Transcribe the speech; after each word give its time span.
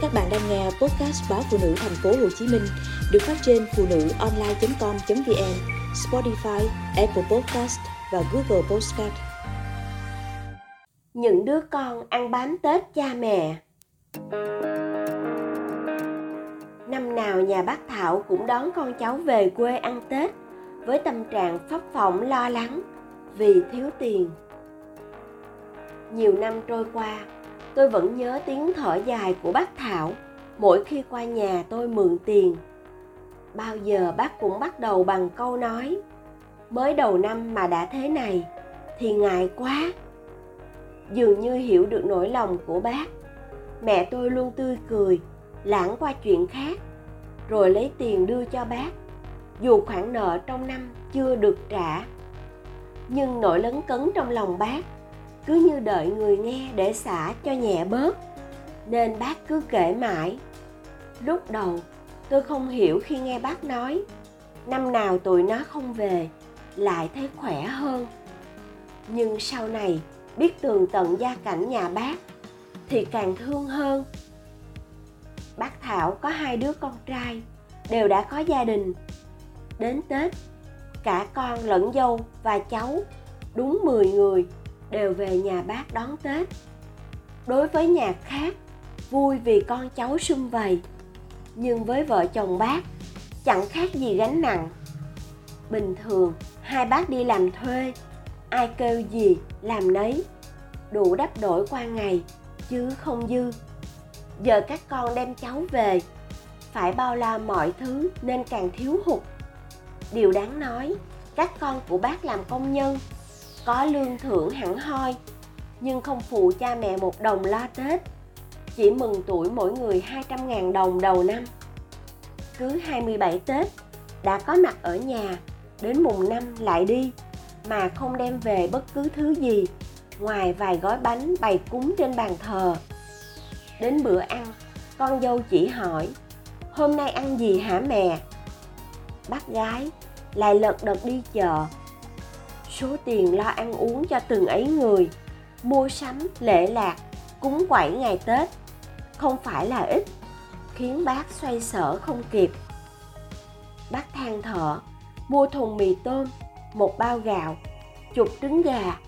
Các 0.00 0.10
bạn 0.14 0.28
đang 0.30 0.40
nghe 0.48 0.64
podcast 0.64 1.30
báo 1.30 1.40
phụ 1.50 1.58
nữ 1.62 1.74
thành 1.76 1.92
phố 2.02 2.10
Hồ 2.10 2.28
Chí 2.38 2.46
Minh 2.52 2.62
được 3.12 3.18
phát 3.22 3.36
trên 3.42 3.66
phụ 3.76 3.84
nữ 3.90 4.08
online.com.vn, 4.18 5.54
Spotify, 5.94 6.66
Apple 6.96 7.22
Podcast 7.30 7.78
và 8.12 8.22
Google 8.32 8.62
Podcast. 8.70 9.12
Những 11.14 11.44
đứa 11.44 11.60
con 11.60 12.02
ăn 12.10 12.30
bám 12.30 12.58
Tết 12.62 12.82
cha 12.94 13.14
mẹ. 13.18 13.56
Năm 16.88 17.14
nào 17.14 17.40
nhà 17.40 17.62
bác 17.62 17.78
Thảo 17.88 18.24
cũng 18.28 18.46
đón 18.46 18.70
con 18.76 18.94
cháu 18.98 19.16
về 19.16 19.50
quê 19.50 19.76
ăn 19.76 20.00
Tết 20.08 20.30
với 20.86 20.98
tâm 20.98 21.24
trạng 21.24 21.58
phấp 21.70 21.80
phỏng 21.92 22.22
lo 22.28 22.48
lắng 22.48 22.82
vì 23.36 23.62
thiếu 23.72 23.90
tiền. 23.98 24.30
Nhiều 26.12 26.32
năm 26.32 26.60
trôi 26.66 26.84
qua, 26.92 27.18
tôi 27.78 27.88
vẫn 27.88 28.16
nhớ 28.16 28.40
tiếng 28.46 28.72
thở 28.76 28.94
dài 29.06 29.36
của 29.42 29.52
bác 29.52 29.76
Thảo 29.76 30.12
mỗi 30.58 30.84
khi 30.84 31.02
qua 31.10 31.24
nhà 31.24 31.64
tôi 31.68 31.88
mượn 31.88 32.16
tiền. 32.24 32.56
Bao 33.54 33.76
giờ 33.76 34.12
bác 34.16 34.40
cũng 34.40 34.60
bắt 34.60 34.80
đầu 34.80 35.04
bằng 35.04 35.30
câu 35.30 35.56
nói 35.56 35.98
mới 36.70 36.94
đầu 36.94 37.18
năm 37.18 37.54
mà 37.54 37.66
đã 37.66 37.86
thế 37.86 38.08
này 38.08 38.46
thì 38.98 39.12
ngại 39.12 39.50
quá. 39.56 39.92
Dường 41.12 41.40
như 41.40 41.54
hiểu 41.54 41.86
được 41.86 42.04
nỗi 42.04 42.28
lòng 42.28 42.58
của 42.66 42.80
bác, 42.80 43.08
mẹ 43.82 44.04
tôi 44.04 44.30
luôn 44.30 44.50
tươi 44.50 44.78
cười, 44.88 45.20
lãng 45.64 45.96
qua 45.98 46.12
chuyện 46.12 46.46
khác, 46.46 46.78
rồi 47.48 47.70
lấy 47.70 47.92
tiền 47.98 48.26
đưa 48.26 48.44
cho 48.44 48.64
bác, 48.64 48.90
dù 49.60 49.80
khoản 49.80 50.12
nợ 50.12 50.38
trong 50.46 50.66
năm 50.66 50.90
chưa 51.12 51.36
được 51.36 51.58
trả. 51.68 52.04
Nhưng 53.08 53.40
nỗi 53.40 53.60
lấn 53.60 53.82
cấn 53.82 54.10
trong 54.14 54.30
lòng 54.30 54.58
bác 54.58 54.97
cứ 55.48 55.54
như 55.54 55.80
đợi 55.80 56.06
người 56.06 56.36
nghe 56.36 56.68
để 56.74 56.92
xả 56.92 57.34
cho 57.44 57.52
nhẹ 57.52 57.84
bớt. 57.84 58.16
Nên 58.86 59.18
bác 59.18 59.48
cứ 59.48 59.60
kể 59.68 59.94
mãi. 59.94 60.38
Lúc 61.24 61.50
đầu, 61.50 61.78
tôi 62.28 62.42
không 62.42 62.68
hiểu 62.68 63.00
khi 63.04 63.18
nghe 63.18 63.38
bác 63.38 63.64
nói. 63.64 64.02
Năm 64.66 64.92
nào 64.92 65.18
tụi 65.18 65.42
nó 65.42 65.58
không 65.68 65.92
về, 65.92 66.28
lại 66.76 67.08
thấy 67.14 67.28
khỏe 67.36 67.62
hơn. 67.62 68.06
Nhưng 69.08 69.40
sau 69.40 69.68
này, 69.68 70.00
biết 70.36 70.60
tường 70.60 70.86
tận 70.92 71.16
gia 71.20 71.36
cảnh 71.44 71.68
nhà 71.68 71.88
bác, 71.88 72.16
thì 72.88 73.04
càng 73.04 73.36
thương 73.36 73.66
hơn. 73.66 74.04
Bác 75.56 75.80
thảo 75.80 76.18
có 76.20 76.28
hai 76.28 76.56
đứa 76.56 76.72
con 76.72 76.92
trai, 77.06 77.42
đều 77.90 78.08
đã 78.08 78.22
có 78.22 78.38
gia 78.38 78.64
đình. 78.64 78.92
Đến 79.78 80.00
tết, 80.08 80.32
cả 81.02 81.26
con 81.34 81.58
lẫn 81.64 81.92
dâu 81.92 82.20
và 82.42 82.58
cháu, 82.58 82.98
đúng 83.54 83.80
10 83.84 84.06
người 84.12 84.46
đều 84.90 85.12
về 85.12 85.38
nhà 85.38 85.62
bác 85.62 85.94
đón 85.94 86.16
tết. 86.16 86.48
Đối 87.46 87.68
với 87.68 87.88
nhà 87.88 88.12
khác, 88.24 88.54
vui 89.10 89.38
vì 89.38 89.60
con 89.60 89.90
cháu 89.90 90.18
sum 90.18 90.48
vầy. 90.48 90.80
Nhưng 91.54 91.84
với 91.84 92.04
vợ 92.04 92.26
chồng 92.26 92.58
bác, 92.58 92.80
chẳng 93.44 93.68
khác 93.68 93.94
gì 93.94 94.14
gánh 94.14 94.40
nặng. 94.40 94.68
Bình 95.70 95.94
thường, 96.02 96.32
hai 96.62 96.84
bác 96.86 97.08
đi 97.08 97.24
làm 97.24 97.50
thuê, 97.50 97.92
ai 98.50 98.70
kêu 98.76 99.00
gì, 99.00 99.36
làm 99.62 99.92
nấy. 99.92 100.24
Đủ 100.90 101.14
đắp 101.14 101.40
đổi 101.40 101.66
qua 101.66 101.84
ngày, 101.84 102.22
chứ 102.68 102.90
không 103.00 103.28
dư. 103.28 103.50
Giờ 104.42 104.60
các 104.68 104.80
con 104.88 105.14
đem 105.14 105.34
cháu 105.34 105.62
về, 105.70 106.00
phải 106.72 106.92
bao 106.92 107.16
la 107.16 107.38
mọi 107.38 107.72
thứ 107.80 108.10
nên 108.22 108.44
càng 108.44 108.70
thiếu 108.76 109.00
hụt. 109.06 109.20
Điều 110.12 110.32
đáng 110.32 110.60
nói, 110.60 110.94
các 111.34 111.60
con 111.60 111.80
của 111.88 111.98
bác 111.98 112.24
làm 112.24 112.40
công 112.48 112.72
nhân 112.72 112.98
có 113.68 113.84
lương 113.84 114.18
thưởng 114.18 114.50
hẳn 114.50 114.78
hoi, 114.78 115.14
nhưng 115.80 116.00
không 116.00 116.20
phụ 116.20 116.52
cha 116.58 116.74
mẹ 116.74 116.96
một 116.96 117.20
đồng 117.20 117.44
lo 117.44 117.66
Tết. 117.74 118.00
Chỉ 118.76 118.90
mừng 118.90 119.22
tuổi 119.26 119.50
mỗi 119.50 119.72
người 119.72 120.02
200.000 120.28 120.72
đồng 120.72 121.00
đầu 121.00 121.22
năm. 121.22 121.44
Cứ 122.58 122.68
27 122.68 123.38
Tết, 123.38 123.66
đã 124.22 124.38
có 124.38 124.54
mặt 124.54 124.76
ở 124.82 124.96
nhà, 124.96 125.38
đến 125.80 126.02
mùng 126.02 126.28
năm 126.28 126.42
lại 126.58 126.84
đi, 126.84 127.10
mà 127.68 127.88
không 127.88 128.16
đem 128.16 128.40
về 128.40 128.68
bất 128.72 128.84
cứ 128.94 129.08
thứ 129.16 129.34
gì, 129.34 129.64
ngoài 130.20 130.52
vài 130.52 130.76
gói 130.76 130.98
bánh 131.02 131.34
bày 131.40 131.60
cúng 131.70 131.94
trên 131.98 132.16
bàn 132.16 132.36
thờ. 132.38 132.76
Đến 133.80 134.02
bữa 134.02 134.18
ăn, 134.18 134.46
con 134.98 135.20
dâu 135.20 135.40
chỉ 135.50 135.66
hỏi, 135.66 136.08
hôm 136.72 136.96
nay 136.96 137.10
ăn 137.10 137.38
gì 137.38 137.60
hả 137.60 137.80
mẹ? 137.80 138.18
Bác 139.28 139.48
gái 139.48 139.90
lại 140.34 140.54
lật 140.54 140.84
đật 140.84 141.04
đi 141.04 141.22
chợ 141.32 141.66
số 142.70 142.96
tiền 143.04 143.36
lo 143.36 143.44
ăn 143.44 143.72
uống 143.72 144.04
cho 144.08 144.20
từng 144.20 144.46
ấy 144.46 144.66
người, 144.66 145.10
mua 145.62 145.88
sắm, 145.88 146.18
lễ 146.40 146.66
lạc, 146.66 146.96
cúng 147.40 147.66
quẩy 147.68 147.90
ngày 147.90 148.18
tết 148.24 148.48
không 149.16 149.36
phải 149.44 149.66
là 149.66 149.80
ít, 149.80 150.04
khiến 150.74 151.04
bác 151.04 151.30
xoay 151.30 151.60
sở 151.60 151.96
không 151.96 152.22
kịp. 152.30 152.50
Bác 153.90 154.12
than 154.12 154.42
thở, 154.42 154.80
mua 155.28 155.46
thùng 155.46 155.76
mì 155.76 155.94
tôm, 156.04 156.26
một 156.74 156.98
bao 156.98 157.18
gạo, 157.18 157.56
chục 158.14 158.28
trứng 158.42 158.62
gà, 158.62 158.98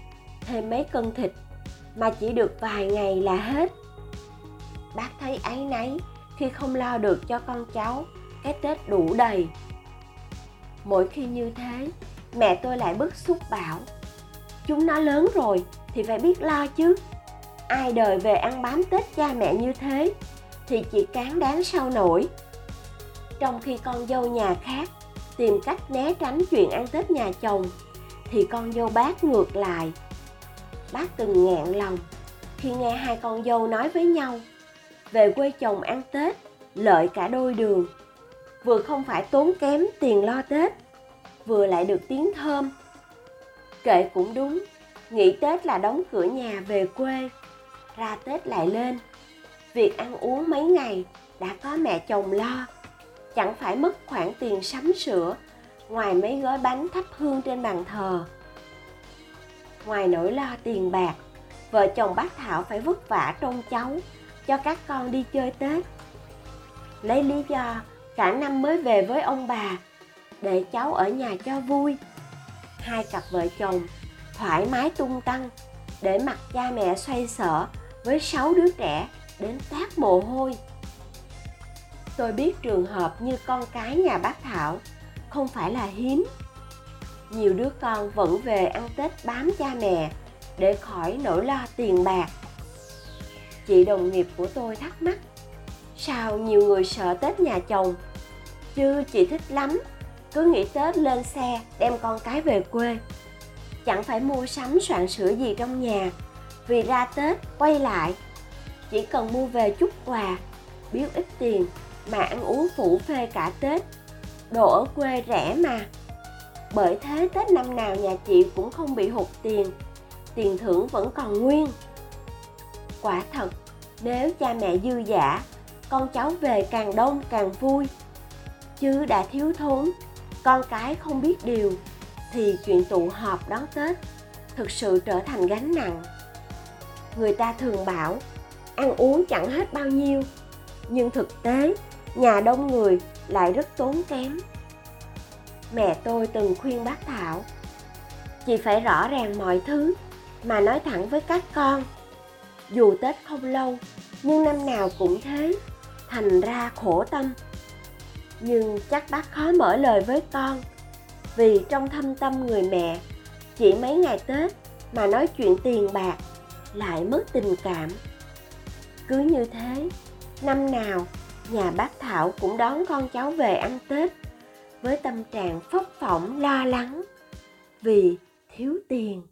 thêm 0.41 0.71
mấy 0.71 0.85
cân 0.85 1.15
thịt, 1.15 1.33
mà 1.97 2.11
chỉ 2.11 2.33
được 2.33 2.57
vài 2.61 2.87
ngày 2.87 3.17
là 3.17 3.37
hết. 3.37 3.73
Bác 4.95 5.11
thấy 5.21 5.41
áy 5.43 5.57
náy 5.57 5.97
khi 6.37 6.49
không 6.49 6.75
lo 6.75 6.99
được 6.99 7.29
cho 7.29 7.39
con 7.39 7.65
cháu, 7.73 8.05
cái 8.43 8.55
tết 8.63 8.89
đủ 8.89 9.15
đầy. 9.15 9.49
Mỗi 10.85 11.09
khi 11.09 11.25
như 11.25 11.51
thế 11.51 11.89
mẹ 12.37 12.55
tôi 12.63 12.77
lại 12.77 12.95
bức 12.95 13.15
xúc 13.15 13.39
bảo, 13.51 13.79
chúng 14.67 14.87
nó 14.87 14.99
lớn 14.99 15.27
rồi 15.35 15.65
thì 15.95 16.03
phải 16.03 16.19
biết 16.19 16.43
lo 16.43 16.67
chứ. 16.67 16.95
Ai 17.69 17.93
đời 17.93 18.19
về 18.19 18.35
ăn 18.35 18.63
bám 18.63 18.85
tết 18.85 19.17
cha 19.17 19.33
mẹ 19.33 19.55
như 19.55 19.73
thế 19.73 20.15
thì 20.67 20.85
chỉ 20.93 21.07
cán 21.13 21.39
đáng 21.39 21.65
sao 21.65 21.91
nổi. 21.91 22.29
Trong 23.39 23.61
khi 23.61 23.79
con 23.85 24.07
dâu 24.07 24.27
nhà 24.27 24.55
khác 24.63 24.89
tìm 25.37 25.61
cách 25.65 25.91
né 25.91 26.15
tránh 26.15 26.43
chuyện 26.51 26.71
ăn 26.71 26.87
tết 26.87 27.11
nhà 27.11 27.31
chồng, 27.41 27.65
thì 28.31 28.47
con 28.51 28.73
dâu 28.73 28.89
bác 28.95 29.25
ngược 29.25 29.57
lại. 29.57 29.93
Bác 30.93 31.17
từng 31.17 31.45
nghẹn 31.45 31.67
lòng 31.67 31.99
khi 32.57 32.71
nghe 32.71 32.91
hai 32.91 33.17
con 33.17 33.45
dâu 33.45 33.67
nói 33.67 33.89
với 33.89 34.05
nhau 34.05 34.41
về 35.13 35.33
quê 35.33 35.51
chồng 35.51 35.81
ăn 35.81 36.03
tết 36.13 36.37
lợi 36.75 37.09
cả 37.09 37.29
đôi 37.29 37.55
đường, 37.55 37.87
vừa 38.65 38.83
không 38.83 39.05
phải 39.05 39.23
tốn 39.23 39.53
kém 39.61 39.87
tiền 40.01 40.25
lo 40.25 40.43
tết 40.49 40.73
vừa 41.47 41.67
lại 41.67 41.85
được 41.85 42.01
tiếng 42.09 42.31
thơm. 42.35 42.71
Kệ 43.83 44.09
cũng 44.15 44.35
đúng, 44.35 44.65
nghỉ 45.11 45.33
tết 45.33 45.67
là 45.67 45.79
đóng 45.79 46.03
cửa 46.13 46.23
nhà 46.23 46.63
về 46.67 46.87
quê, 46.87 47.29
ra 47.97 48.17
tết 48.25 48.47
lại 48.47 48.67
lên. 48.67 48.99
Việc 49.75 49.97
ăn 49.97 50.17
uống 50.17 50.51
mấy 50.51 50.63
ngày 50.63 51.05
đã 51.41 51.49
có 51.63 51.77
mẹ 51.77 51.99
chồng 51.99 52.33
lo, 52.33 52.67
chẳng 53.35 53.55
phải 53.55 53.77
mất 53.77 53.97
khoản 54.07 54.33
tiền 54.39 54.63
sắm 54.63 54.93
sửa 54.93 55.37
ngoài 55.89 56.15
mấy 56.15 56.41
gói 56.41 56.59
bánh 56.59 56.89
thắp 56.95 57.05
hương 57.19 57.43
trên 57.43 57.63
bàn 57.63 57.85
thờ. 57.85 58.25
Ngoài 59.87 60.09
nỗi 60.09 60.33
lo 60.33 60.57
tiền 60.63 60.91
bạc, 60.91 61.15
vợ 61.71 61.87
chồng 61.97 62.15
bác 62.15 62.37
thảo 62.37 62.63
phải 62.63 62.81
vất 62.81 63.09
vả 63.09 63.35
trông 63.41 63.63
cháu 63.71 63.97
cho 64.47 64.57
các 64.57 64.79
con 64.87 65.11
đi 65.11 65.25
chơi 65.33 65.51
tết. 65.51 65.85
Lấy 67.03 67.23
lý 67.23 67.45
do 67.49 67.81
cả 68.17 68.33
năm 68.33 68.63
mới 68.63 68.83
về 68.83 69.03
với 69.03 69.23
ông 69.23 69.47
bà 69.47 69.77
để 70.43 70.65
cháu 70.73 70.95
ở 70.95 71.09
nhà 71.09 71.31
cho 71.45 71.61
vui. 71.61 71.97
Hai 72.79 73.05
cặp 73.05 73.23
vợ 73.31 73.47
chồng 73.59 73.81
thoải 74.35 74.67
mái 74.67 74.91
tung 74.91 75.21
tăng, 75.21 75.51
để 76.03 76.19
mặc 76.19 76.39
cha 76.53 76.71
mẹ 76.71 76.97
xoay 76.97 77.27
sở 77.27 77.67
với 78.05 78.21
sáu 78.21 78.55
đứa 78.55 78.71
trẻ 78.71 79.09
đến 79.39 79.59
tát 79.71 79.99
mồ 79.99 80.21
hôi. 80.21 80.55
Tôi 82.17 82.33
biết 82.33 82.63
trường 82.63 82.87
hợp 82.87 83.23
như 83.23 83.37
con 83.47 83.65
cái 83.73 83.97
nhà 83.97 84.19
bác 84.19 84.43
thảo 84.43 84.79
không 85.31 85.49
phải 85.49 85.73
là 85.73 85.85
hiếm. 85.87 86.25
Nhiều 87.31 87.53
đứa 87.53 87.69
con 87.81 88.11
vẫn 88.11 88.39
về 88.39 88.67
ăn 88.67 88.89
tết 88.97 89.13
bám 89.25 89.51
cha 89.59 89.75
mẹ 89.81 90.11
để 90.59 90.75
khỏi 90.75 91.19
nỗi 91.23 91.45
lo 91.45 91.67
tiền 91.77 92.05
bạc. 92.05 92.31
Chị 93.67 93.85
đồng 93.85 94.11
nghiệp 94.11 94.27
của 94.37 94.47
tôi 94.47 94.77
thắc 94.77 95.03
mắc, 95.03 95.19
sao 95.97 96.39
nhiều 96.39 96.63
người 96.63 96.85
sợ 96.85 97.15
tết 97.15 97.41
nhà 97.41 97.59
chồng? 97.59 97.95
Chứ 98.75 99.05
chị 99.13 99.27
thích 99.27 99.43
lắm 99.49 99.81
cứ 100.33 100.45
nghỉ 100.45 100.65
tết 100.65 100.99
lên 100.99 101.25
xe, 101.25 101.61
đem 101.79 101.99
con 102.03 102.19
cái 102.19 102.41
về 102.41 102.61
quê. 102.61 102.99
Chẳng 103.85 104.03
phải 104.03 104.21
mua 104.21 104.47
sắm, 104.47 104.81
soạn 104.81 105.09
sửa 105.09 105.29
gì 105.29 105.55
trong 105.59 105.81
nhà. 105.81 106.11
Vì 106.67 106.83
ra 106.83 107.05
tết, 107.05 107.37
quay 107.59 107.79
lại. 107.79 108.15
Chỉ 108.91 109.07
cần 109.07 109.33
mua 109.33 109.47
về 109.47 109.71
chút 109.71 109.91
quà, 110.05 110.37
biếu 110.93 111.09
ít 111.15 111.27
tiền, 111.39 111.67
mà 112.11 112.19
ăn 112.19 112.45
uống 112.45 112.69
phủ 112.77 113.01
phê 113.07 113.27
cả 113.27 113.53
tết. 113.61 113.83
Đồ 114.51 114.71
ở 114.71 114.85
quê 114.95 115.25
rẻ 115.29 115.55
mà. 115.55 115.87
Bởi 116.75 116.99
thế 117.01 117.29
tết 117.35 117.51
năm 117.51 117.77
nào 117.77 117.95
nhà 117.95 118.17
chị 118.27 118.47
cũng 118.57 118.71
không 118.71 118.95
bị 118.95 119.09
hụt 119.09 119.27
tiền. 119.43 119.67
Tiền 120.35 120.59
thưởng 120.59 120.87
vẫn 120.87 121.11
còn 121.15 121.41
nguyên. 121.41 121.67
Quả 123.03 123.23
thật, 123.33 123.49
nếu 124.03 124.31
cha 124.41 124.53
mẹ 124.53 124.79
dư 124.79 124.99
giả 124.99 125.43
con 125.89 126.09
cháu 126.09 126.31
về 126.31 126.69
càng 126.71 126.97
đông 126.97 127.23
càng 127.31 127.53
vui. 127.53 127.87
Chứ 128.81 129.05
đã 129.07 129.25
thiếu 129.33 129.53
thốn 129.59 129.91
con 130.45 130.63
cái 130.71 130.95
không 130.95 131.21
biết 131.21 131.45
điều, 131.45 131.73
thì 132.33 132.57
chuyện 132.67 132.85
tụ 132.85 133.09
họp 133.13 133.49
đón 133.49 133.67
tết 133.75 133.97
thực 134.57 134.71
sự 134.71 135.01
trở 135.05 135.21
thành 135.27 135.47
gánh 135.47 135.75
nặng. 135.75 136.03
Người 137.17 137.35
ta 137.35 137.53
thường 137.53 137.85
bảo, 137.85 138.19
ăn 138.77 138.97
uống 138.97 139.27
chẳng 139.27 139.51
hết 139.51 139.73
bao 139.73 139.87
nhiêu, 139.87 140.23
nhưng 140.89 141.11
thực 141.11 141.43
tế, 141.43 141.75
nhà 142.15 142.41
đông 142.41 142.67
người 142.67 143.01
lại 143.29 143.53
rất 143.53 143.77
tốn 143.77 144.03
kém. 144.09 144.39
Mẹ 145.73 145.97
tôi 146.05 146.27
từng 146.27 146.55
khuyên 146.59 146.85
bác 146.85 147.07
thảo, 147.07 147.45
chị 148.47 148.57
phải 148.57 148.81
rõ 148.81 149.09
ràng 149.09 149.39
mọi 149.39 149.61
thứ 149.67 149.95
mà 150.45 150.61
nói 150.61 150.81
thẳng 150.85 151.09
với 151.09 151.21
các 151.21 151.45
con. 151.55 151.85
Dù 152.71 152.95
tết 153.01 153.17
không 153.29 153.45
lâu, 153.45 153.77
nhưng 154.23 154.45
năm 154.45 154.67
nào 154.67 154.89
cũng 154.99 155.21
thế, 155.21 155.53
thành 156.09 156.41
ra 156.41 156.71
khổ 156.75 157.05
tâm 157.11 157.33
nhưng 158.41 158.79
chắc 158.91 159.11
bác 159.11 159.33
khó 159.33 159.53
mở 159.53 159.77
lời 159.77 160.01
với 160.01 160.23
con. 160.33 160.61
Vì 161.37 161.61
trong 161.69 161.89
thâm 161.89 162.15
tâm 162.15 162.47
người 162.47 162.63
mẹ, 162.63 163.01
chỉ 163.57 163.75
mấy 163.75 163.95
ngày 163.95 164.19
tết 164.27 164.53
mà 164.93 165.07
nói 165.07 165.27
chuyện 165.27 165.57
tiền 165.63 165.89
bạc 165.93 166.17
lại 166.75 167.05
mất 167.05 167.33
tình 167.33 167.55
cảm. 167.63 167.89
Cứ 169.09 169.19
như 169.19 169.45
thế, 169.45 169.89
năm 170.43 170.71
nào 170.71 171.07
nhà 171.51 171.71
bác 171.71 172.01
thảo 172.01 172.35
cũng 172.41 172.57
đón 172.57 172.87
con 172.87 173.09
cháu 173.09 173.31
về 173.31 173.55
ăn 173.55 173.79
tết 173.89 174.13
với 174.83 174.97
tâm 174.97 175.25
trạng 175.25 175.61
phấp 175.73 175.83
phỏng, 176.01 176.41
lo 176.41 176.65
lắng 176.65 177.03
vì 177.83 178.17
thiếu 178.57 178.79
tiền. 178.89 179.23